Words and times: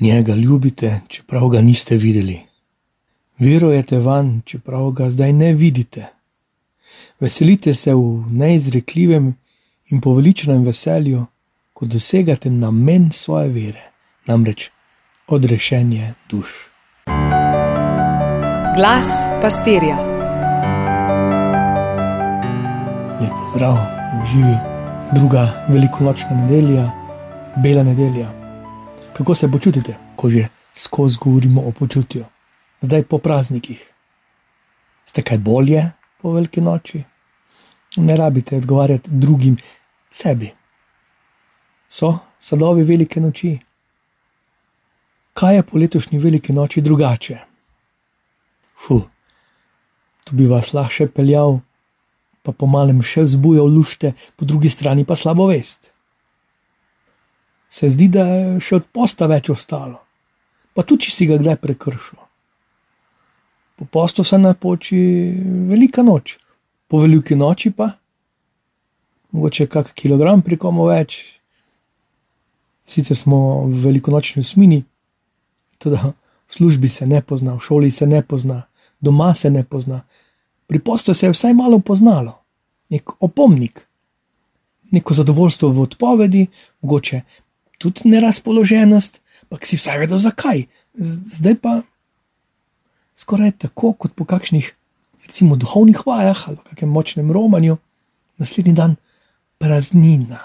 Njega 0.00 0.34
ljubite, 0.34 1.00
čeprav 1.08 1.48
ga 1.48 1.60
niste 1.60 1.96
videli. 1.96 2.40
Verujete 3.38 3.98
van, 3.98 4.40
čeprav 4.44 4.90
ga 4.90 5.10
zdaj 5.10 5.32
ne 5.32 5.52
vidite. 5.52 6.06
Veselite 7.20 7.74
se 7.74 7.94
v 7.94 8.24
neizrekljivem 8.30 9.34
in 9.90 10.00
poveličenem 10.00 10.64
veselju, 10.64 11.26
ko 11.72 11.86
dosegate 11.86 12.50
namen 12.50 13.10
svoje 13.12 13.48
vere, 13.48 13.90
namreč 14.26 14.70
odrešenje 15.28 16.14
duš. 16.30 16.48
Glas 18.76 19.08
pastirja. 19.42 19.96
Lep 23.20 23.32
pozdrav, 23.44 23.76
živi 24.32 24.56
druga 25.14 25.64
velikonočna 25.68 26.30
nedelja, 26.30 26.90
bela 27.62 27.82
nedelja. 27.82 28.39
Kako 29.16 29.34
se 29.34 29.50
počutite, 29.50 29.96
ko 30.16 30.30
že 30.30 30.48
skozi 30.74 31.18
govorimo 31.20 31.62
o 31.62 31.72
počutju, 31.72 32.24
zdaj 32.80 33.02
po 33.02 33.18
praznikih? 33.18 33.92
Ste 35.06 35.22
kaj 35.22 35.38
bolje 35.38 35.90
po 36.22 36.32
veliki 36.32 36.60
noči? 36.60 37.02
Ne 37.96 38.16
rabite 38.16 38.56
odgovarjati 38.56 39.10
drugim, 39.10 39.56
sebi. 40.10 40.52
So 41.88 42.18
sadovi 42.38 42.82
velike 42.82 43.20
noči. 43.20 43.58
Kaj 45.32 45.56
je 45.56 45.62
po 45.62 45.78
letošnji 45.78 46.18
veliki 46.18 46.52
noči 46.52 46.80
drugače? 46.80 47.38
Fu, 48.76 49.00
tu 50.24 50.36
bi 50.36 50.46
vas 50.46 50.72
lahko 50.72 51.06
peljal, 51.14 51.58
pa 52.42 52.52
pomalem 52.52 53.02
še 53.02 53.26
vzbujal 53.26 53.68
lušte, 53.68 54.12
po 54.36 54.44
drugi 54.44 54.70
strani 54.70 55.04
pa 55.04 55.16
slabo 55.16 55.46
vest. 55.50 55.90
Se 57.70 57.88
zdi, 57.88 58.08
da 58.10 58.26
je 58.26 58.60
še 58.60 58.80
od 58.80 58.88
posta 58.90 59.28
več 59.30 59.50
ostalo, 59.52 60.00
pa 60.74 60.82
tudi 60.82 61.06
če 61.06 61.14
si 61.14 61.28
ga 61.30 61.38
kdaj 61.38 61.56
prekršil. 61.62 62.18
Po 63.78 63.86
postu 63.86 64.24
se 64.26 64.38
napoči 64.38 64.98
velika 65.70 66.02
noč, 66.02 66.36
po 66.90 67.00
veliki 67.00 67.38
noči 67.38 67.70
pa 67.70 67.92
mogoče 69.32 69.66
kak 69.66 69.92
kilogram 69.94 70.42
pri 70.42 70.58
komu 70.58 70.88
več. 70.90 71.20
Sicer 72.90 73.16
smo 73.16 73.68
v 73.70 73.84
velikonočni 73.84 74.42
usmini, 74.42 74.80
tudi 75.78 75.96
v 75.96 76.10
službi 76.50 76.88
se 76.90 77.06
ne 77.06 77.20
pozna, 77.22 77.54
v 77.54 77.62
šoli 77.62 77.90
se 77.94 78.06
ne 78.06 78.22
pozna, 78.22 78.64
doma 79.00 79.30
se 79.34 79.50
ne 79.50 79.62
pozna. 79.64 80.02
Pri 80.66 80.80
postu 80.82 81.14
se 81.14 81.28
je 81.28 81.32
vsaj 81.32 81.54
malo 81.54 81.78
poznalo, 81.78 82.34
nek 82.90 83.14
opomnik, 83.22 83.86
neko 84.90 85.14
zadovoljstvo 85.14 85.70
v 85.70 85.86
odpovedi, 85.86 86.42
mogoče 86.82 87.22
tudi 87.80 88.12
nerazpoloženost, 88.12 89.20
pa 89.48 89.56
si 89.64 89.80
vsaj 89.80 90.04
vedel 90.04 90.20
zakaj. 90.20 90.66
Zdaj 91.00 91.56
pa 91.64 91.80
skoraj 93.16 93.56
tako 93.64 93.94
kot 93.96 94.12
po 94.14 94.28
kakšnih, 94.28 94.68
recimo, 95.26 95.56
duhovnih 95.56 96.04
vajah 96.06 96.48
ali 96.48 96.60
kakšnem 96.68 96.92
močnem 96.92 97.32
romanju, 97.32 97.78
naslednji 98.36 98.76
dan 98.76 98.96
praznina. 99.58 100.44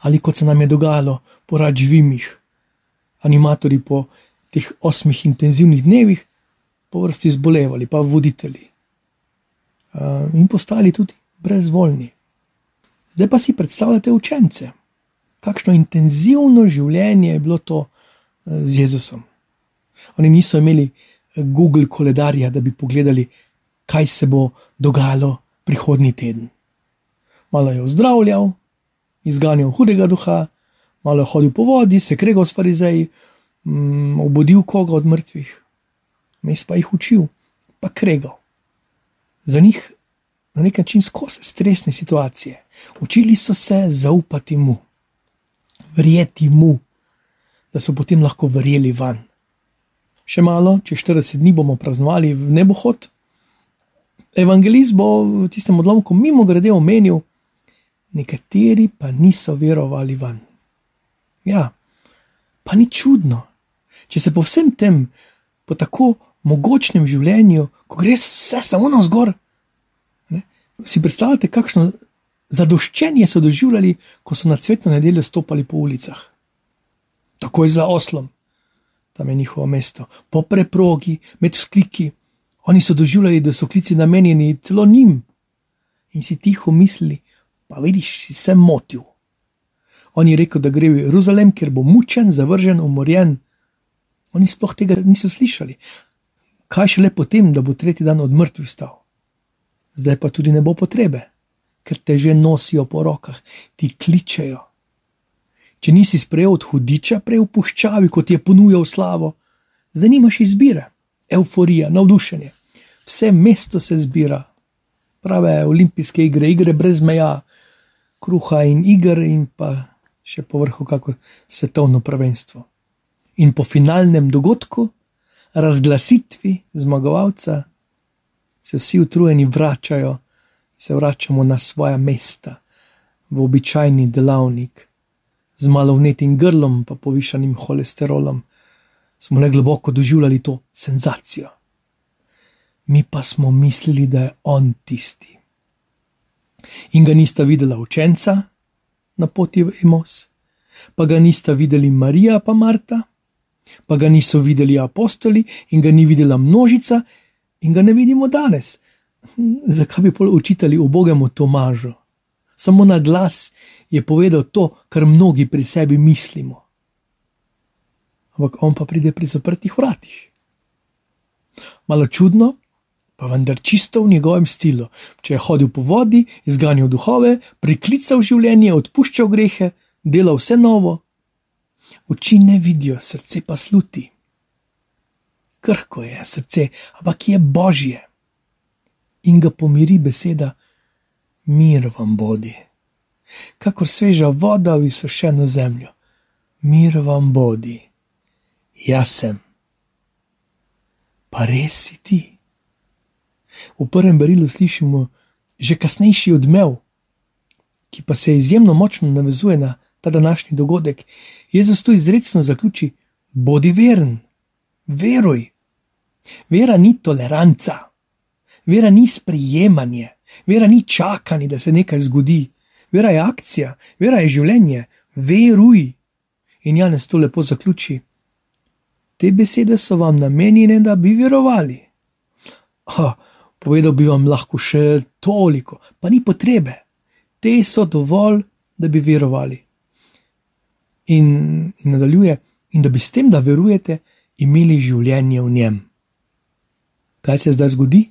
Ali 0.00 0.20
kot 0.20 0.40
se 0.40 0.44
nam 0.44 0.60
je 0.60 0.66
dogajalo 0.66 1.20
po 1.46 1.58
rađivih, 1.58 2.24
animatorji 3.20 3.80
po 3.80 4.04
teh 4.50 4.72
osmih 4.80 5.26
intenzivnih 5.26 5.84
dnevih, 5.84 6.24
po 6.90 7.04
vrsti 7.04 7.30
zbolevali, 7.30 7.86
pa 7.86 8.00
voditelji. 8.00 8.66
In 10.34 10.48
postali 10.48 10.92
tudi 10.92 11.14
brezvoljni. 11.38 12.10
Zdaj 13.10 13.28
pa 13.28 13.38
si 13.38 13.56
predstavljate 13.56 14.12
učence, 14.12 14.70
kakšno 15.40 15.72
intenzivno 15.72 16.66
življenje 16.68 17.32
je 17.32 17.38
bilo 17.38 17.58
to 17.58 17.84
z 18.46 18.78
Jezusom. 18.80 19.22
Oni 20.16 20.30
niso 20.30 20.58
imeli 20.58 20.90
Google 21.36 21.88
koledarja, 21.88 22.50
da 22.50 22.60
bi 22.60 22.72
pogledali, 22.72 23.28
kaj 23.86 24.06
se 24.06 24.26
bo 24.26 24.50
dogajalo 24.78 25.36
prihodnji 25.64 26.12
teden 26.12 26.48
malo 27.50 27.70
je 27.70 27.82
ozdravljal, 27.82 28.50
izganjal 29.24 29.70
hudega 29.70 30.06
duha, 30.06 30.46
malo 31.02 31.22
je 31.22 31.26
hodil 31.32 31.52
po 31.52 31.64
vodi, 31.64 32.00
se 32.00 32.16
kregal 32.16 32.44
s 32.44 32.54
farizeji, 32.54 33.08
um, 33.64 34.20
obudil 34.20 34.62
koga 34.62 34.94
od 34.94 35.06
mrtvih, 35.06 35.62
mes 36.42 36.64
pa 36.64 36.76
jih 36.76 36.94
učil, 36.94 37.26
pa 37.80 37.88
kregal. 37.88 38.36
Za 39.44 39.60
njih 39.60 39.92
na 40.54 40.62
nek 40.62 40.78
način 40.78 41.02
skozi 41.02 41.42
stresne 41.42 41.92
situacije. 41.92 42.62
Učili 43.00 43.36
so 43.36 43.54
se 43.54 43.84
zaupati 43.88 44.56
mu, 44.56 44.76
verjeti 45.96 46.48
mu, 46.50 46.78
da 47.72 47.80
so 47.80 47.94
potem 47.94 48.22
lahko 48.22 48.48
verjeli 48.50 48.92
van. 48.92 49.18
Še 50.26 50.42
malo, 50.46 50.78
čez 50.86 51.02
40 51.02 51.40
dni 51.42 51.52
bomo 51.54 51.74
praznovali 51.76 52.32
v 52.34 52.52
nebohod. 52.60 53.08
Evangelist 54.38 54.94
bo 54.94 55.24
v 55.26 55.48
tistem 55.50 55.80
odlomku 55.82 56.14
mimo 56.14 56.46
grede 56.46 56.70
omenil, 56.70 57.22
nekateri 58.14 58.88
pa 58.88 59.10
niso 59.10 59.56
verovali 59.58 60.14
van. 60.18 60.38
Ja, 61.46 61.70
pa 62.62 62.76
ni 62.78 62.86
čudno, 62.86 63.42
če 64.06 64.20
se 64.22 64.30
po 64.34 64.44
vsem 64.46 64.70
tem, 64.78 65.08
po 65.66 65.74
tako 65.74 66.14
mogočnem 66.46 67.06
življenju, 67.10 67.66
ko 67.90 67.98
gre 67.98 68.14
vse 68.18 68.62
samo 68.66 68.90
na 68.92 69.02
zgor, 69.02 69.32
si 70.84 71.02
predstavljate, 71.02 71.50
kakšno 71.52 71.90
zadoščenje 72.50 73.26
so 73.26 73.40
doživljali, 73.40 73.94
ko 74.22 74.34
so 74.34 74.48
na 74.48 74.56
cvetno 74.56 74.92
nedeljo 74.92 75.22
stopali 75.22 75.64
po 75.64 75.76
ulicah. 75.76 76.18
Takoj 77.38 77.68
za 77.68 77.86
oslom, 77.86 78.28
tam 79.12 79.28
je 79.28 79.34
njihovo 79.34 79.66
mesto, 79.66 80.06
po 80.30 80.42
preprogi, 80.42 81.18
med 81.40 81.54
vzkliki. 81.54 82.10
Oni 82.66 82.80
so 82.80 82.94
doživljali, 82.94 83.40
da 83.40 83.52
so 83.52 83.66
klici 83.66 83.94
namenjeni 83.94 84.56
celo 84.62 84.86
njim 84.86 85.22
in 86.12 86.22
si 86.22 86.36
tiho 86.36 86.72
mislili, 86.72 87.18
pa 87.68 87.80
vidiš, 87.80 88.26
si 88.26 88.34
se 88.34 88.54
motil. 88.54 89.00
On 90.14 90.28
je 90.28 90.36
rekel, 90.36 90.60
da 90.62 90.70
gre 90.70 90.88
v 90.90 91.04
Jeruzalem, 91.06 91.52
ker 91.52 91.70
bo 91.70 91.82
mučen, 91.82 92.32
zavržen, 92.32 92.80
umorjen. 92.80 93.36
Oni 94.32 94.46
sploh 94.46 94.74
tega 94.74 94.96
niso 95.04 95.28
slišali. 95.28 95.76
Kaj 96.68 96.88
še 96.94 97.02
le 97.02 97.10
potem, 97.14 97.52
da 97.54 97.62
bo 97.62 97.74
tretji 97.74 98.06
dan 98.06 98.20
od 98.20 98.34
mrtvih 98.34 98.70
stal? 98.70 98.96
Zdaj 99.94 100.16
pa 100.18 100.30
tudi 100.30 100.52
ne 100.52 100.62
bo 100.62 100.74
potrebe, 100.74 101.22
ker 101.82 101.98
te 101.98 102.18
že 102.18 102.34
nosijo 102.34 102.84
po 102.84 103.02
rokah, 103.02 103.36
ti 103.76 103.90
kličejo. 103.96 104.60
Če 105.80 105.92
nisi 105.92 106.18
sprejel 106.20 106.58
od 106.58 106.66
hudiča, 106.68 107.20
prej 107.24 107.40
v 107.40 107.48
puščavi, 107.56 108.08
kot 108.12 108.30
je 108.30 108.38
ponujal 108.38 108.84
slavo, 108.84 109.34
zdaj 109.96 110.12
nimaš 110.12 110.40
izbire, 110.44 110.90
euforija, 111.28 111.88
navdušenje. 111.90 112.50
Vse 113.08 113.32
mesto 113.32 113.80
se 113.80 113.98
zbira, 113.98 114.42
prave 115.20 115.64
olimpijske 115.66 116.24
igre, 116.24 116.50
igre 116.50 116.72
brez 116.76 117.00
meja, 117.00 117.40
kruha 118.20 118.62
in 118.68 118.84
igr, 118.84 119.22
in 119.24 119.46
pa 119.56 119.72
še 120.22 120.44
povrhu, 120.44 120.84
kako 120.84 121.16
svetovno 121.48 122.00
prvenstvo. 122.04 122.66
In 123.40 123.54
po 123.56 123.64
finalnem 123.64 124.28
dogodku, 124.30 124.90
razglasitvi 125.56 126.58
zmagovalca, 126.72 127.62
se 128.62 128.76
vsi 128.76 129.00
utrujeni 129.00 129.44
vračajo, 129.44 130.18
se 130.80 130.96
vračamo 130.96 131.44
na 131.44 131.58
svoja 131.58 132.00
mesta, 132.00 132.56
v 133.30 133.44
običajni 133.44 134.06
delavnik, 134.08 134.88
z 135.56 135.68
malo 135.68 135.94
vnetim 135.94 136.38
grlom, 136.40 136.84
pa 136.88 136.94
povišanim 136.94 137.54
holesterolom, 137.54 138.42
smo 139.18 139.40
le 139.40 139.50
globoko 139.50 139.92
doživljali 139.92 140.38
to 140.42 140.58
senzacijo 140.72 141.60
mi 142.90 143.02
pa 143.02 143.22
smo 143.22 143.50
mislili, 143.50 144.06
da 144.06 144.20
je 144.20 144.30
on 144.44 144.74
tisti. 144.84 145.36
In 146.92 147.04
ga 147.04 147.14
nista 147.14 147.42
videla 147.42 147.78
učenca 147.78 148.42
na 149.16 149.26
poti 149.26 149.62
v 149.62 149.70
Emos, 149.82 150.26
pa 150.94 151.06
ga 151.06 151.18
nista 151.18 151.52
videli 151.52 151.90
Marija 151.90 152.40
pa 152.40 152.54
Marta, 152.54 153.02
pa 153.86 153.96
ga 153.96 154.08
niso 154.08 154.40
videli 154.40 154.78
apostoli 154.78 155.44
in 155.70 155.80
ga 155.80 155.90
ni 155.90 156.06
videla 156.06 156.36
množica 156.36 157.02
in 157.60 157.72
ga 157.72 157.82
ne 157.82 157.92
vidimo 157.92 158.28
danes. 158.28 158.78
Zakaj 159.66 160.02
bi 160.02 160.12
pol 160.12 160.28
učitali 160.34 160.78
o 160.78 160.88
Bogemu 160.88 161.28
Tomažu? 161.28 161.92
Samo 162.56 162.84
na 162.84 162.98
glas 162.98 163.52
je 163.90 164.02
povedal 164.02 164.42
to, 164.42 164.76
kar 164.88 165.06
mnogi 165.06 165.46
pri 165.46 165.64
sebi 165.64 165.98
mislimo. 165.98 166.64
Ampak 168.36 168.62
on 168.62 168.74
pa 168.74 168.84
pride 168.84 169.12
pri 169.12 169.26
zaprtih 169.26 169.78
vratih. 169.78 170.30
Malo 171.86 172.06
čudno, 172.06 172.56
pa 173.16 173.26
vendar 173.26 173.60
čisto 173.60 174.02
v 174.02 174.08
njegovem 174.08 174.46
stilu. 174.46 174.88
Če 175.22 175.34
je 175.34 175.38
hodil 175.38 175.68
po 175.68 175.82
vodi, 175.82 176.24
izganjal 176.44 176.88
duhove, 176.88 177.38
priklical 177.60 178.22
življenje, 178.24 178.72
odpuščal 178.72 179.28
grehe, 179.28 179.72
delal 180.04 180.40
vse 180.40 180.56
novo. 180.56 181.02
Oči 182.08 182.38
ne 182.38 182.58
vidijo, 182.58 182.96
srce 183.00 183.42
pa 183.44 183.56
sluti. 183.56 184.06
Krhko 185.60 186.02
je 186.02 186.24
srce, 186.24 186.68
ampak 187.00 187.28
je 187.28 187.38
božje. 187.38 188.09
In 189.22 189.40
ga 189.40 189.50
pomiri 189.50 189.98
beseda: 189.98 190.56
Mir 191.46 191.92
vam 191.98 192.16
bodi. 192.16 192.54
Kakor 193.58 193.88
sveža 193.88 194.28
voda 194.28 194.76
v 194.76 194.86
izsušeno 194.86 195.46
zemljo, 195.46 195.88
mir 196.60 196.98
vam 196.98 197.32
bodi. 197.32 197.80
Jaz 198.74 199.08
sem. 199.08 199.38
Pa 201.30 201.44
res 201.46 201.74
si 201.74 201.98
ti. 202.02 202.20
V 203.78 203.86
prvem 203.86 204.18
berilu 204.18 204.48
slišimo 204.48 205.08
že 205.60 205.76
kasnejši 205.76 206.32
odmev, 206.32 206.78
ki 207.90 208.02
pa 208.02 208.14
se 208.14 208.36
izjemno 208.36 208.74
močno 208.74 209.10
navezuje 209.10 209.58
na 209.58 209.74
ta 210.00 210.10
današnji 210.10 210.56
dogodek. 210.56 211.04
Jezus 211.52 211.82
tu 211.82 211.92
izrecno 211.92 212.42
zaključi: 212.42 212.92
Bodi 213.32 213.72
veren, 213.72 214.18
veruj. 214.86 215.50
Vera 216.48 216.76
ni 216.76 216.96
toleranca, 217.02 217.89
vera 218.66 218.90
ni 218.90 219.06
sprejemanje, 219.06 220.08
vera 220.46 220.66
ni 220.66 220.82
čakanje, 220.82 221.48
da 221.48 221.58
se 221.58 221.72
nekaj 221.72 222.00
zgodi. 222.00 222.50
Vera 222.92 223.10
je 223.10 223.20
akcija, 223.20 223.74
vera 223.98 224.20
je 224.20 224.28
življenje, 224.28 224.84
veruj. 225.14 225.92
In 226.64 226.76
Janes 226.76 227.06
to 227.06 227.18
lepo 227.18 227.42
zaključi. 227.42 228.00
Te 229.16 229.30
besede 229.32 229.76
so 229.78 229.96
vam 229.96 230.16
namenjene, 230.16 230.80
da 230.80 230.96
bi 230.96 231.14
verovali. 231.14 231.78
Oh, 232.98 233.12
povedal 233.58 233.92
bi 233.92 234.08
vam 234.08 234.26
lahko 234.28 234.58
še 234.58 235.02
toliko, 235.20 235.78
pa 236.00 236.10
ni 236.10 236.22
potrebe. 236.24 236.74
Te 237.40 237.60
so 237.64 237.86
dovolj, 237.86 238.42
da 238.80 238.88
bi 238.88 239.00
verovali. 239.00 239.58
In, 241.12 241.26
in 241.84 241.92
nadaljuje, 241.92 242.36
in 242.72 242.82
da 242.82 242.88
bi 242.88 242.98
s 242.98 243.12
tem, 243.12 243.28
da 243.30 243.42
verujete, 243.44 243.98
imeli 244.40 244.80
življenje 244.80 245.42
v 245.42 245.50
njem. 245.52 245.76
Kaj 247.20 247.38
se 247.38 247.52
zdaj 247.52 247.74
zgodi? 247.74 248.06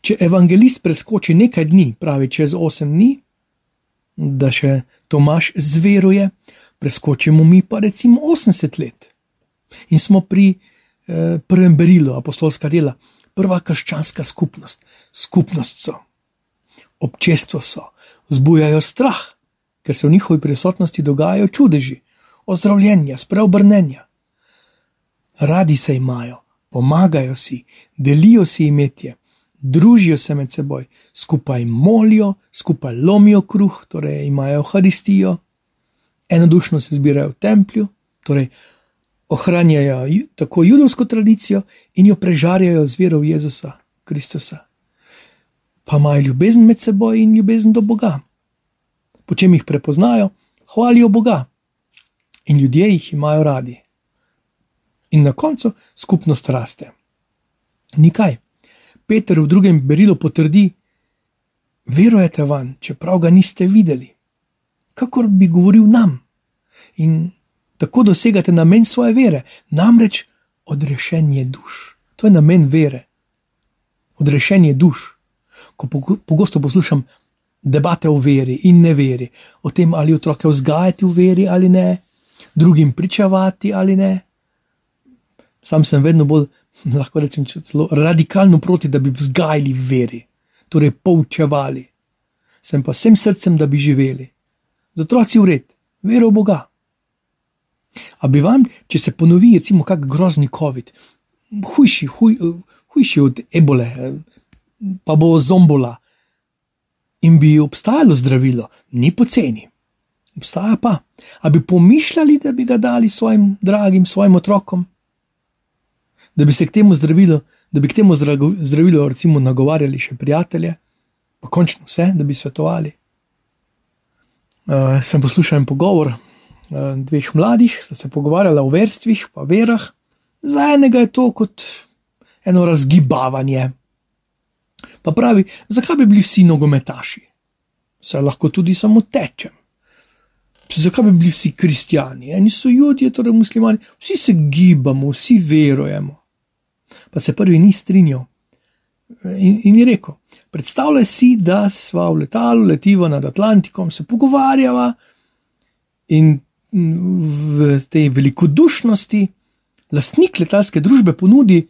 Če 0.00 0.16
evangelist 0.20 0.82
preskoči 0.82 1.34
nekaj 1.34 1.64
dni, 1.70 1.94
pravi 1.98 2.28
čez 2.28 2.54
osem 2.54 2.92
dni, 2.94 3.10
da 4.16 4.50
še 4.52 4.82
Tomaš 5.08 5.52
zveruje, 5.56 6.28
preskočimo 6.78 7.44
mi 7.44 7.62
pa 7.62 7.80
recimo 7.80 8.20
80 8.32 8.78
let. 8.78 9.10
In 9.90 9.98
smo 9.98 10.20
pri 10.20 10.50
eh, 10.54 11.38
prvem 11.46 11.76
berilu, 11.76 12.14
apostolska 12.18 12.68
dela, 12.68 12.94
prva 13.34 13.60
krščanska 13.60 14.24
skupnost, 14.24 14.84
skupnost 15.12 15.84
so, 15.84 15.96
občestvo 17.00 17.60
so, 17.60 17.90
vzbujajo 18.28 18.80
strah, 18.80 19.20
ker 19.82 19.96
se 19.96 20.06
v 20.06 20.10
njihovi 20.10 20.40
prisotnosti 20.40 21.02
dogajajo 21.02 21.48
čudeži, 21.48 22.00
ozdravljenja, 22.46 23.16
spreobrnenja. 23.18 24.06
Radi 25.40 25.76
se 25.76 25.96
imajo, 25.96 26.42
pomagajo 26.68 27.34
si, 27.34 27.64
delijo 27.96 28.44
si 28.46 28.66
imetje, 28.66 29.14
družijo 29.60 30.18
se 30.18 30.34
med 30.34 30.50
seboj, 30.50 30.86
skupaj 31.14 31.64
molijo, 31.64 32.34
skupaj 32.52 32.96
lomijo 32.96 33.40
kruh, 33.42 33.84
torej 33.88 34.26
imajo 34.26 34.62
haristijo, 34.62 35.36
enodušno 36.28 36.80
se 36.80 36.94
zbirajo 36.94 37.28
v 37.28 37.34
templju, 37.34 37.86
torej 38.24 38.48
ohranjajo 39.28 40.06
tako 40.34 40.64
judovsko 40.64 41.04
tradicijo 41.04 41.62
in 41.94 42.06
jo 42.06 42.16
prežarjajo 42.16 42.86
z 42.86 42.98
vero 42.98 43.18
v 43.18 43.24
Jezusa 43.24 43.72
Kristusa. 44.04 44.58
Pa 45.84 45.96
imajo 45.96 46.20
ljubezen 46.20 46.66
med 46.66 46.78
seboj 46.78 47.22
in 47.22 47.36
ljubezen 47.36 47.72
do 47.72 47.80
Boga. 47.80 48.20
Po 49.26 49.34
čem 49.34 49.54
jih 49.54 49.64
prepoznajo, 49.64 50.28
hvalijo 50.74 51.08
Boga 51.08 51.44
in 52.44 52.58
ljudje 52.58 52.88
jih 52.88 53.12
imajo 53.12 53.42
radi. 53.42 53.80
In 55.10 55.22
na 55.22 55.32
koncu 55.32 55.72
skupnost 55.94 56.48
raste. 56.48 56.90
Nikaj. 57.96 58.36
Peter 59.10 59.40
v 59.40 59.46
drugem 59.50 59.80
berilu 59.82 60.14
potrdi: 60.14 60.68
Verujete 61.90 62.44
van, 62.46 62.74
čeprav 62.80 63.18
ga 63.18 63.30
niste 63.30 63.66
videli, 63.66 64.06
kakor 64.94 65.26
bi 65.26 65.48
govoril 65.50 65.88
nam. 65.90 66.20
In 67.02 67.30
tako 67.76 68.04
dosegate 68.06 68.52
namen 68.52 68.84
svoje 68.84 69.14
vere, 69.14 69.42
namreč 69.70 70.26
odrešenje 70.64 71.44
duš. 71.44 71.96
To 72.16 72.26
je 72.26 72.30
namen 72.30 72.68
vere. 72.70 73.06
Odrešenje 74.18 74.74
duš. 74.74 75.16
Ko 75.76 75.88
pogosto 76.26 76.60
poslušam 76.60 77.02
debate 77.62 78.08
o 78.08 78.16
veri 78.16 78.60
in 78.70 78.80
neveri, 78.80 79.28
o 79.62 79.70
tem, 79.70 79.94
ali 79.94 80.14
otroke 80.14 80.48
vzgajati 80.48 81.04
v 81.04 81.12
veri 81.16 81.48
ali 81.48 81.68
ne, 81.68 81.98
drugim 82.54 82.92
pričavati 82.92 83.74
ali 83.74 83.96
ne. 83.96 84.20
Sam 85.62 85.84
sem 85.84 86.02
vedno 86.02 86.24
bolj, 86.24 86.46
lahko 86.98 87.20
rečem, 87.20 87.44
celo 87.44 87.88
radikalno 87.90 88.58
proti, 88.58 88.88
da 88.88 88.98
bi 88.98 89.10
vzgajali 89.10 89.72
veri, 89.72 90.24
torej 90.68 90.90
poučevali. 90.90 91.86
Sem 92.62 92.82
pa 92.82 92.92
vsem 92.92 93.16
srcem, 93.16 93.56
da 93.56 93.66
bi 93.66 93.78
živeli. 93.78 94.28
Za 94.94 95.02
otroci 95.02 95.38
v 95.38 95.44
red, 95.44 95.64
vero 96.02 96.28
v 96.28 96.32
Boga. 96.32 96.58
A 98.20 98.28
bi 98.28 98.40
vam, 98.40 98.64
če 98.86 98.98
se 98.98 99.12
ponovi, 99.16 99.54
recimo, 99.58 99.84
kak 99.84 100.04
grozni 100.06 100.48
COVID, 100.58 100.92
hujši, 101.64 102.06
huj, 102.06 102.36
hujši 102.94 103.20
od 103.20 103.40
ebole, 103.52 103.88
pa 105.04 105.16
bo 105.16 105.32
zombola, 105.40 105.96
in 107.26 107.38
bi 107.40 107.58
obstajalo 107.60 108.14
zdravilo, 108.14 108.68
ni 108.96 109.10
poceni, 109.16 109.66
obstaja 110.36 110.76
pa. 110.80 110.98
A 111.40 111.50
bi 111.50 111.60
pomišljali, 111.60 112.38
da 112.38 112.52
bi 112.52 112.64
ga 112.64 112.76
dali 112.76 113.08
svojim 113.08 113.56
dragim, 113.60 114.06
svojim 114.06 114.34
otrokom, 114.34 114.86
da 116.40 116.48
bi 116.48 116.56
se 116.56 116.66
k 116.66 116.74
temu 116.80 116.96
zdravilu, 116.96 117.40
da 117.70 117.82
bi 117.84 117.88
k 117.88 118.00
temu 118.00 118.16
zdravilu, 118.16 119.04
recimo, 119.12 119.40
nagovarjali 119.40 120.00
še 120.00 120.16
prijatelje, 120.18 120.74
pa 121.40 121.52
končno 121.52 121.84
vse, 121.88 122.10
da 122.16 122.24
bi 122.24 122.34
svetovali. 122.34 122.94
Uh, 124.70 124.98
sem 125.04 125.22
poslušal 125.22 125.60
en 125.60 125.68
pogovor 125.68 126.14
Eh, 126.70 126.94
dveh 126.96 127.34
mladih, 127.34 127.74
sta 127.82 127.94
se 127.94 128.08
pogovarjala 128.08 128.62
o 128.62 128.70
verstvih, 128.70 129.26
pa 129.34 129.42
verah, 129.42 129.82
za 130.42 130.68
enega 130.74 131.00
je 131.02 131.10
to 131.10 131.32
kot 131.32 131.62
eno 132.44 132.62
razgibavanje. 132.64 133.70
Pa 135.02 135.10
pravi, 135.12 135.44
zakaj 135.68 135.96
bi 135.96 136.06
bili 136.06 136.22
vsi 136.22 136.44
nogometaši? 136.46 137.24
Saj 138.00 138.22
lahko 138.22 138.48
tudi 138.48 138.74
samo 138.74 139.00
tečem. 139.00 139.50
Zakaj 140.76 141.04
bi 141.04 141.10
bili 141.10 141.32
vsi 141.34 141.52
kristijani? 141.58 142.30
Eni 142.38 142.50
so 142.50 142.70
ljudje, 142.70 143.10
torej 143.10 143.34
muslimani, 143.34 143.78
vsi 143.98 144.16
se 144.16 144.32
gibamo, 144.32 145.10
vsi 145.10 145.40
verujemo. 145.42 146.19
Pa 147.10 147.20
se 147.20 147.32
prvi 147.32 147.58
ni 147.58 147.72
strinjal 147.72 148.24
in, 149.24 149.60
in 149.64 149.78
je 149.78 149.84
rekel: 149.84 150.14
Predstavljaj 150.50 151.04
si, 151.04 151.36
da 151.36 151.68
sva 151.70 152.08
v 152.10 152.24
letalu, 152.24 152.66
letiva 152.66 153.08
nad 153.08 153.24
Atlantikom, 153.24 153.90
se 153.90 154.04
pogovarjava 154.04 154.92
in 156.08 156.38
v 156.72 157.78
tej 157.90 158.08
velikodušnosti 158.14 159.26
lastnik 159.92 160.38
letalske 160.38 160.80
družbe 160.80 161.12
ponudi 161.18 161.64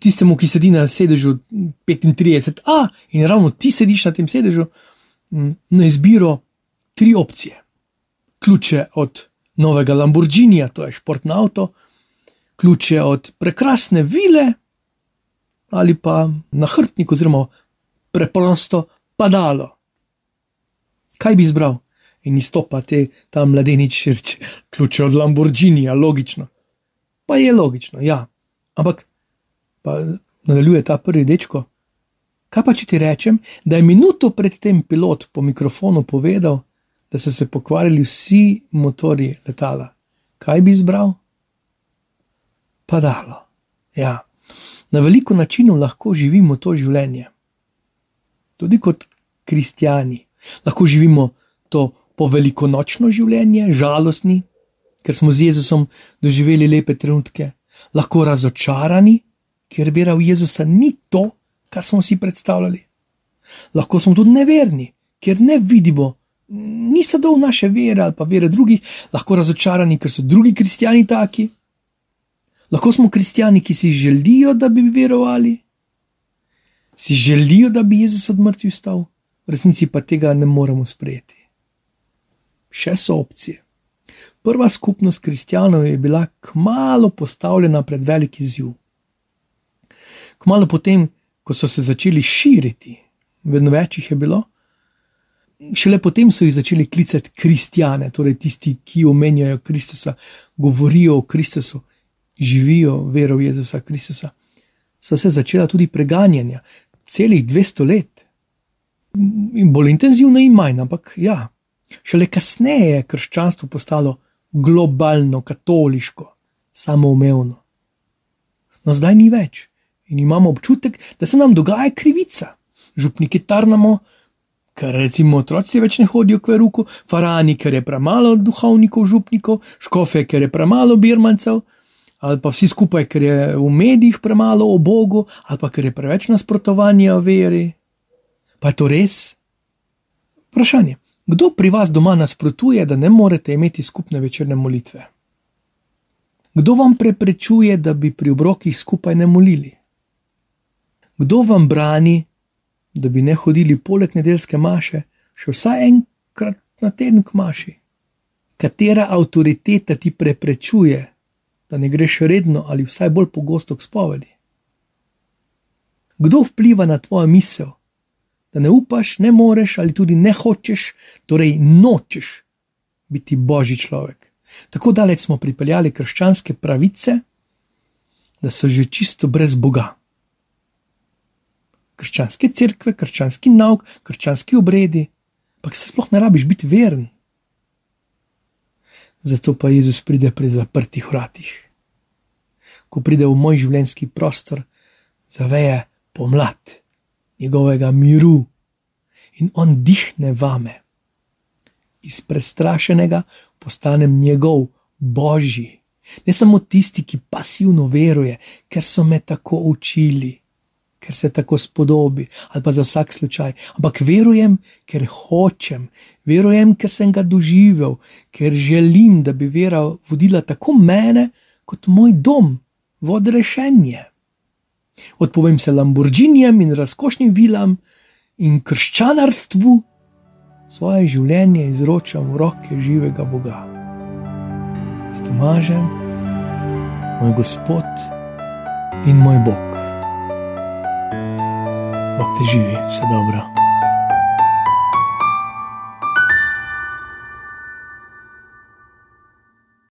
tistemu, 0.00 0.36
ki 0.36 0.48
sedi 0.48 0.70
na 0.70 0.84
sedežu 0.88 1.38
35A 1.88 2.80
in 3.16 3.26
ravno 3.28 3.50
ti 3.50 3.70
sediš 3.72 4.04
na 4.04 4.12
tem 4.12 4.28
sedežu, 4.28 4.66
na 5.70 5.86
izbiro 5.86 6.38
tri 6.94 7.14
opcije. 7.16 7.62
Ključe 8.44 8.84
od 9.00 9.24
novega 9.56 9.94
Lamborghinija, 9.94 10.68
to 10.68 10.84
je 10.84 10.92
športno 10.92 11.34
avto, 11.34 11.70
ključe 12.56 13.02
od 13.02 13.32
prekrasne 13.38 14.02
vile 14.02 14.52
ali 15.74 15.94
pa 15.94 16.28
nahrbtnik, 16.50 17.12
oziroma 17.12 17.46
preprosto 18.10 18.84
padalo. 19.16 19.72
Kaj 21.18 21.34
bi 21.34 21.42
izbral? 21.42 21.78
in 22.24 22.36
izstopa 22.36 22.80
te, 22.80 23.06
ta 23.30 23.44
mladenič, 23.44 24.06
reče: 24.06 24.38
ključe 24.70 25.04
od 25.04 25.14
Lamborghinija, 25.14 25.94
logično. 25.94 26.46
Pa 27.26 27.36
je 27.36 27.52
logično, 27.52 28.00
ja. 28.00 28.26
Ampak, 28.74 29.06
pa 29.82 30.00
nadaljuje 30.44 30.82
ta 30.84 30.98
prvi 30.98 31.24
dečko. 31.24 31.64
Kaj 32.48 32.64
pa 32.64 32.74
če 32.74 32.86
ti 32.86 32.98
rečem, 32.98 33.38
da 33.64 33.76
je 33.76 33.82
minuto 33.82 34.30
predtem 34.30 34.82
pilot 34.82 35.28
po 35.32 35.42
mikrofonu 35.42 36.02
povedal, 36.02 36.60
da 37.10 37.18
so 37.18 37.30
se 37.30 37.48
pokvarili 37.50 38.02
vsi 38.02 38.62
motori 38.70 39.34
letala? 39.46 39.88
Kaj 40.38 40.60
bi 40.60 40.70
izbral? 40.70 41.14
Padalo. 42.86 43.40
Ja. 43.96 44.18
Na 44.90 45.00
veliko 45.00 45.34
načinov 45.34 45.78
lahko 45.78 46.14
živimo 46.14 46.56
to 46.56 46.74
življenje. 46.74 47.26
Tudi 48.56 48.78
kot 48.78 49.04
kristijani. 49.44 50.20
Lahko 50.66 50.86
živimo 50.86 51.30
to 51.68 51.90
po 52.14 52.28
velikonočno 52.30 53.10
življenje, 53.10 53.72
žalostni, 53.74 54.42
ker 55.04 55.16
smo 55.16 55.32
z 55.32 55.50
Jezusom 55.50 55.86
doživeli 56.22 56.68
lepe 56.70 56.94
trenutke, 56.94 57.50
lahko 57.94 58.24
razočarani, 58.28 59.18
ker 59.68 59.90
vera 59.90 60.14
v 60.14 60.28
Jezusa 60.30 60.64
ni 60.68 60.94
to, 61.10 61.30
kar 61.68 61.84
smo 61.84 62.02
si 62.02 62.16
predstavljali. 62.20 62.78
Lahko 63.74 64.00
smo 64.00 64.14
tudi 64.14 64.30
neverni, 64.30 64.86
ker 65.20 65.40
ne 65.40 65.58
vidimo, 65.58 66.14
ni 66.94 67.02
sadov 67.02 67.38
naše 67.40 67.68
vere 67.68 68.04
ali 68.04 68.14
pa 68.14 68.24
vere 68.24 68.48
drugih, 68.48 68.80
lahko 69.12 69.36
razočarani, 69.36 69.98
ker 69.98 70.12
so 70.12 70.22
drugi 70.22 70.54
kristijani 70.54 71.06
taki. 71.06 71.48
Lahko 72.74 72.90
smo 72.92 73.06
kristijani, 73.10 73.62
ki 73.62 73.74
si 73.74 73.92
želijo, 73.94 74.54
da 74.54 74.68
bi 74.68 74.82
verovali, 74.82 75.54
si 76.94 77.14
želijo, 77.14 77.70
da 77.70 77.82
bi 77.82 78.00
Jezus 78.00 78.28
od 78.30 78.40
mrtvih 78.40 78.72
vstal, 78.72 79.04
v 79.46 79.54
resnici 79.54 79.86
pa 79.86 80.00
tega 80.00 80.34
ne 80.34 80.46
moremo 80.46 80.84
sprejeti 80.84 81.44
še 82.74 82.96
so 82.98 83.18
opcije. 83.22 83.60
prva 84.44 84.68
skupnost 84.68 85.22
kristjanov 85.24 85.86
je 85.86 85.96
bila 85.98 86.26
kmalo 86.40 87.08
postavljena 87.10 87.82
pred 87.82 88.04
veliki 88.04 88.46
ziv. 88.46 88.66
Kmalo 90.38 90.66
potem, 90.66 91.08
ko 91.42 91.54
so 91.54 91.68
se 91.68 91.82
začeli 91.82 92.22
širiti, 92.22 92.96
vedno 93.42 93.70
več 93.70 93.98
jih 93.98 94.10
je 94.10 94.16
bilo, 94.16 94.42
šele 95.74 95.98
potem 95.98 96.30
so 96.30 96.44
jih 96.44 96.52
začeli 96.54 96.86
klicati 96.86 97.30
kristjane, 97.30 98.10
torej 98.10 98.36
tisti, 98.38 98.74
ki 98.84 99.04
omenjajo 99.08 99.62
Kristusa, 99.64 100.14
govorijo 100.56 101.16
o 101.18 101.22
Kristusu, 101.22 101.80
živijo 102.36 102.98
vero 103.10 103.36
v 103.36 103.48
Jezusa 103.48 103.80
Kristusa. 103.80 104.30
So 105.00 105.16
se 105.16 105.30
začela 105.30 105.66
tudi 105.66 105.86
preganjanja, 105.86 106.60
celih 107.06 107.44
200 107.44 107.86
let. 107.86 108.24
In 109.54 109.72
bolj 109.72 109.90
intenzivno 109.90 110.38
in 110.38 110.52
manj, 110.52 110.80
ampak 110.80 111.12
ja, 111.16 111.48
šele 112.02 112.26
kasneje 112.26 112.96
je 112.96 113.02
krščanstvo 113.02 113.68
postalo 113.68 114.16
globalno, 114.52 115.40
katoliško, 115.40 116.34
samoumevno. 116.72 117.56
No, 118.84 118.94
zdaj 118.94 119.14
ni 119.14 119.30
več 119.30 119.68
in 120.12 120.18
imamo 120.18 120.50
občutek, 120.50 120.98
da 121.20 121.26
se 121.26 121.36
nam 121.36 121.54
dogaja 121.54 121.90
krivica. 121.94 122.54
Župniki 122.96 123.38
tarnamo, 123.38 123.98
ker 124.74 124.94
recimo 124.94 125.38
otroci 125.40 125.80
več 125.80 125.98
ne 125.98 126.06
hodijo 126.10 126.42
k 126.42 126.52
veruku, 126.54 126.84
farani, 127.10 127.56
ker 127.58 127.74
je 127.74 127.82
premalo 127.82 128.34
duhovnikov, 128.36 129.06
župnikov, 129.10 129.62
škofe, 129.82 130.26
ker 130.28 130.44
je 130.44 130.50
premalo 130.52 130.96
birmancev, 131.00 131.62
ali 132.24 132.40
pa 132.40 132.48
vsi 132.48 132.68
skupaj, 132.68 133.04
ker 133.04 133.22
je 133.22 133.56
v 133.56 133.70
medijih 133.70 134.18
premalo 134.22 134.64
o 134.72 134.78
Bogu, 134.78 135.26
ali 135.44 135.58
pa 135.60 135.68
ker 135.68 135.84
je 135.84 135.92
preveč 135.92 136.28
nasprotovanja 136.32 137.18
veri. 137.20 137.66
Pa 138.58 138.72
je 138.72 138.76
to 138.80 138.88
res? 138.88 139.36
Vprašanje. 140.48 140.96
Kdo 141.26 141.50
pri 141.52 141.70
vas 141.70 141.92
doma 141.92 142.14
nasprotuje, 142.16 142.86
da 142.86 142.96
ne 142.96 143.10
morete 143.10 143.52
imeti 143.52 143.82
skupne 143.82 144.20
večerne 144.20 144.56
molitve? 144.56 145.04
Kdo 146.54 146.74
vam 146.74 146.96
preprečuje, 146.96 147.76
da 147.76 147.94
bi 147.94 148.12
pri 148.12 148.30
obrokih 148.30 148.78
skupaj 148.78 149.14
ne 149.14 149.26
molili? 149.26 149.74
Kdo 151.18 151.42
vam 151.42 151.68
brani, 151.68 152.24
da 152.94 153.08
bi 153.08 153.22
ne 153.22 153.34
hodili 153.34 153.76
poleg 153.76 154.16
nedeljske 154.16 154.56
maše, 154.58 155.02
še 155.34 155.52
vsaj 155.52 155.88
enkrat 155.88 156.56
na 156.80 156.90
teden 156.90 157.22
k 157.22 157.36
maši? 157.36 157.74
Katera 158.56 159.10
avtoriteta 159.10 159.96
ti 160.00 160.10
preprečuje, 160.10 161.13
da 161.70 161.78
ne 161.78 161.88
greš 161.88 162.18
redno 162.20 162.64
ali 162.68 162.84
vsaj 162.84 163.10
bolj 163.10 163.30
pogosto 163.30 163.76
k 163.76 163.82
spovedi? 163.82 164.30
Kdo 166.18 166.42
vpliva 166.42 166.86
na 166.86 166.98
tvojo 166.98 167.26
misel? 167.26 167.74
da 168.54 168.60
ne 168.60 168.70
upaš, 168.70 169.18
ne 169.18 169.32
moreš 169.32 169.78
ali 169.78 169.92
tudi 169.92 170.14
ne 170.14 170.32
hočeš, 170.32 170.94
torej 171.26 171.58
nočeš 171.58 172.44
biti 173.08 173.36
božji 173.36 173.76
človek. 173.76 174.30
Tako 174.70 174.92
daleč 174.92 175.26
smo 175.26 175.36
pripeljali 175.36 175.90
krščanske 175.90 176.54
pravice, 176.54 177.18
da 178.40 178.50
so 178.50 178.68
že 178.68 178.84
čisto 178.84 179.26
brez 179.26 179.54
Boga. 179.58 179.96
Krščanske 181.96 182.52
cerkve, 182.54 182.94
krščanski 182.94 183.50
nauk, 183.50 183.82
krščanski 184.02 184.56
obredi, 184.56 185.08
pa 185.60 185.74
se 185.74 185.90
sploh 185.90 186.06
ne 186.12 186.22
rabiš 186.22 186.46
biti 186.46 186.70
veren. 186.70 187.08
Zato 189.24 189.54
pa 189.56 189.70
Jezus 189.72 190.02
pride 190.04 190.30
pri 190.30 190.48
zaprtih 190.52 191.06
vratih. 191.08 191.48
Ko 192.88 193.00
pride 193.00 193.26
v 193.26 193.34
moj 193.34 193.56
življenjski 193.64 194.06
prostor, 194.06 194.62
zaveje 195.28 195.86
pomlad 196.12 196.76
njegovega 197.40 197.90
miru 197.90 198.44
in 199.40 199.50
on 199.54 199.80
dihne 199.84 200.32
vame. 200.32 200.82
Iz 202.04 202.20
prestrašenega 202.20 203.22
postanem 203.58 204.20
njegov, 204.20 204.66
božji. 204.98 205.80
Ne 206.26 206.32
samo 206.32 206.58
tisti, 206.58 207.02
ki 207.02 207.18
pasivno 207.30 207.86
veruje, 207.86 208.36
ker 208.68 208.84
so 208.84 209.04
me 209.04 209.20
tako 209.20 209.56
učili, 209.72 210.43
ker 211.04 211.14
se 211.14 211.28
tako 211.28 211.58
spodobi, 211.58 212.26
ali 212.48 212.62
pa 212.64 212.72
za 212.72 212.82
vsak 212.82 213.12
slučaj, 213.12 213.52
ampak 213.76 214.00
verujem, 214.00 214.56
ker 214.88 215.04
hočem, 215.10 215.88
verujem, 216.24 216.74
ker 216.74 216.90
sem 216.90 217.12
ga 217.12 217.22
doživel, 217.22 217.98
ker 218.32 218.52
želim, 218.52 219.22
da 219.22 219.32
bi 219.36 219.46
vera 219.46 219.84
vodila 220.08 220.40
tako 220.40 220.72
mene, 220.72 221.28
kot 221.64 221.86
moj 221.86 222.12
dom, 222.16 222.56
vod 223.04 223.28
rešenje. 223.28 224.04
Odpovem 225.18 225.58
se 225.58 225.72
Lamborghinijem 225.72 226.60
in 226.60 226.74
razkošnim 226.74 227.34
vilam 227.34 227.76
in 228.38 228.60
krščanarstvu, 228.64 229.82
svoje 230.68 231.06
življenje 231.06 231.68
izročam 231.68 232.32
v 232.32 232.40
roke 232.40 232.80
živega 232.80 233.26
Boga. 233.28 233.64
S 235.14 235.22
Tomažem, 235.26 235.84
moj 237.20 237.36
Gospod 237.36 238.06
in 239.06 239.20
moj 239.20 239.42
Bog. 239.44 239.83
Bog 242.18 242.38
te 242.38 242.44
živi, 242.52 242.76
vse 242.88 243.02
dobro. 243.10 243.63